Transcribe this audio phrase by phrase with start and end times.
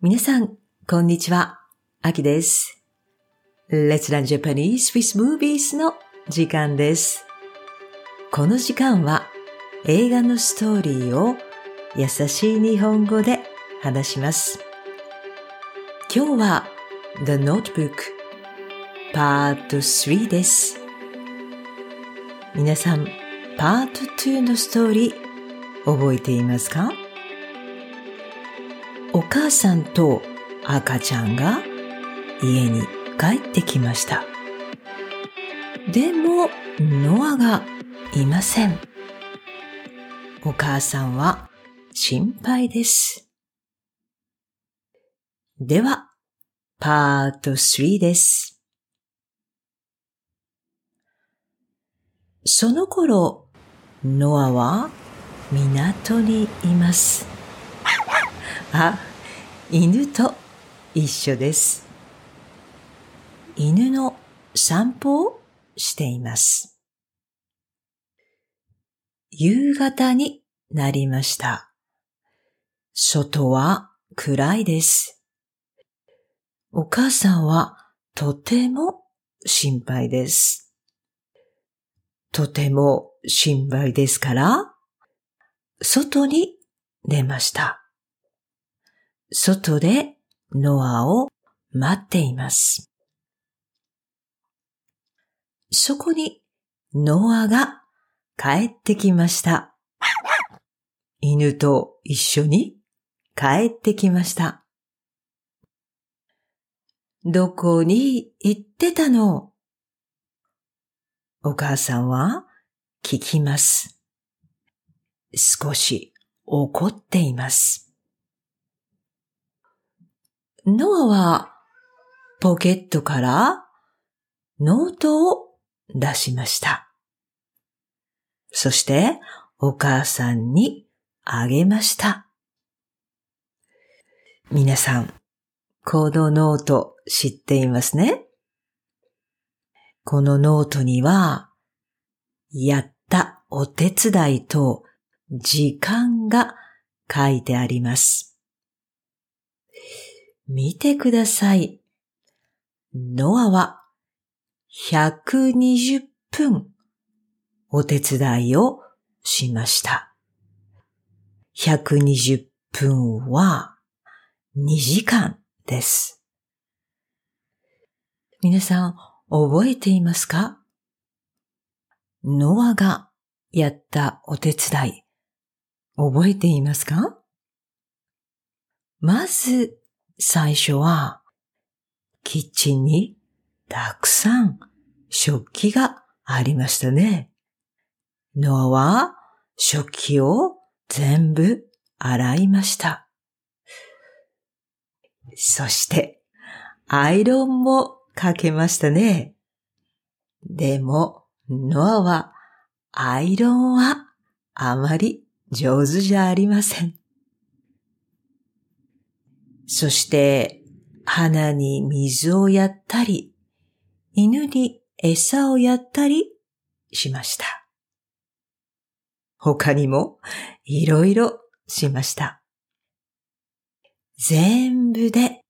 [0.00, 0.56] 皆さん、
[0.86, 1.58] こんにちは。
[2.02, 2.84] あきです。
[3.68, 5.94] Let's Learn Japanese with Movies の
[6.28, 7.26] 時間です。
[8.30, 9.26] この時間は
[9.86, 11.34] 映画のストーリーを
[11.96, 13.40] 優しい日本語で
[13.82, 14.60] 話します。
[16.14, 16.68] 今日は
[17.26, 17.90] The Notebook
[19.12, 20.78] Part 3です。
[22.54, 23.04] 皆さん、
[23.56, 26.92] パート2のストーリー覚えていますか？
[29.12, 30.22] お母さんと
[30.64, 31.60] 赤ちゃんが
[32.42, 32.82] 家に
[33.18, 34.24] 帰ってきました。
[35.90, 37.62] でも、ノアが
[38.14, 38.78] いません。
[40.44, 41.48] お母さんは
[41.94, 43.28] 心配です。
[45.58, 46.10] では、
[46.78, 48.62] パート3です。
[52.44, 53.48] その頃、
[54.04, 54.90] ノアは
[55.50, 57.37] 港にいます。
[58.72, 58.98] あ、
[59.70, 60.34] 犬と
[60.94, 61.86] 一緒です。
[63.56, 64.16] 犬の
[64.54, 65.40] 散歩を
[65.76, 66.78] しています。
[69.30, 71.72] 夕方になりました。
[72.92, 75.24] 外は暗いです。
[76.70, 77.76] お母さんは
[78.14, 79.04] とても
[79.46, 80.74] 心配です。
[82.32, 84.74] とても心配ですから、
[85.80, 86.58] 外に
[87.04, 87.87] 出ました。
[89.30, 90.16] 外で
[90.54, 91.28] ノアを
[91.72, 92.90] 待っています。
[95.70, 96.42] そこに
[96.94, 97.82] ノアが
[98.38, 99.74] 帰ってきました。
[101.20, 102.76] 犬と一緒に
[103.36, 104.64] 帰ってきました。
[107.24, 109.52] どこに行ってたの？
[111.42, 112.46] お母さんは
[113.04, 114.00] 聞きます。
[115.34, 116.14] 少し
[116.46, 117.87] 怒っています。
[120.76, 121.54] ノアは
[122.40, 123.64] ポケットから
[124.60, 125.54] ノートを
[125.94, 126.90] 出しました。
[128.50, 129.18] そして
[129.58, 130.86] お母さんに
[131.24, 132.26] あげました。
[134.50, 135.12] 皆さん、
[135.84, 138.24] このノート知っていますね？
[140.04, 141.50] このノートには、
[142.50, 144.84] やったお手伝いと
[145.30, 146.54] 時間が
[147.12, 148.27] 書いてあります。
[150.48, 151.82] 見てください。
[152.94, 153.82] ノアは
[154.90, 156.00] 120
[156.30, 156.68] 分
[157.68, 158.80] お手伝いを
[159.22, 160.14] しました。
[161.54, 163.76] 120分は
[164.56, 166.22] 2時間です。
[168.40, 168.96] 皆さん
[169.28, 170.58] 覚えていますか？
[172.24, 173.10] ノアが
[173.50, 175.04] やったお手伝い
[175.96, 177.18] 覚えていますか？
[179.00, 179.77] まず
[180.18, 181.22] 最初は、
[182.24, 183.16] キッチンに
[183.68, 184.58] たくさん
[185.08, 187.30] 食器がありましたね。
[188.36, 189.14] ノアは
[189.56, 190.56] 食器を
[190.88, 191.64] 全部
[191.98, 193.08] 洗いました。
[195.36, 196.20] そして、
[196.88, 199.36] アイロンもかけましたね。
[200.42, 202.32] でも、ノアは
[202.90, 204.08] アイロンは
[204.54, 206.97] あまり上手じゃありません。
[209.70, 210.62] そして、
[211.04, 213.34] 花に水をやったり、
[214.12, 216.24] 犬に餌をやったり
[216.90, 217.44] しました。
[219.36, 220.18] 他にも
[220.64, 222.42] いろいろしました。
[224.16, 225.44] 全部で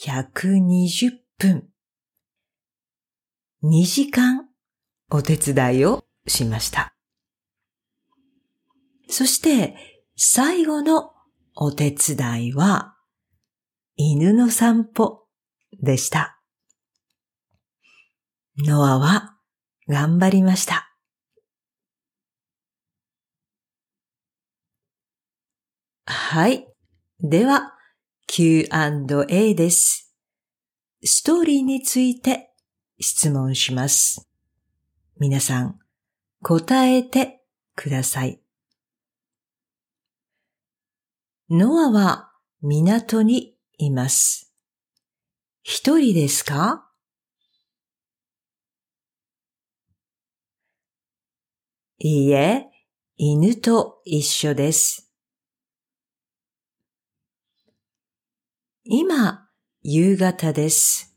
[0.00, 1.68] 120分。
[3.64, 4.48] 2時間
[5.10, 6.94] お手伝いをしました。
[9.08, 9.76] そして
[10.16, 11.10] 最後の
[11.56, 12.95] お手伝いは
[13.98, 15.26] 犬の散歩
[15.82, 16.38] でした。
[18.58, 19.38] ノアは
[19.88, 20.94] 頑張りました。
[26.04, 26.68] はい。
[27.20, 27.72] では、
[28.26, 30.14] Q&A です。
[31.02, 32.50] ストーリーについて
[33.00, 34.28] 質問します。
[35.18, 35.78] 皆さん、
[36.42, 37.40] 答えて
[37.74, 38.42] ください。
[41.48, 44.52] ノアは港にいます。
[45.62, 46.82] 一人ですか？
[51.98, 52.66] いいえ、
[53.16, 55.10] 犬と一緒です。
[58.84, 59.48] 今、
[59.82, 61.16] 夕方です。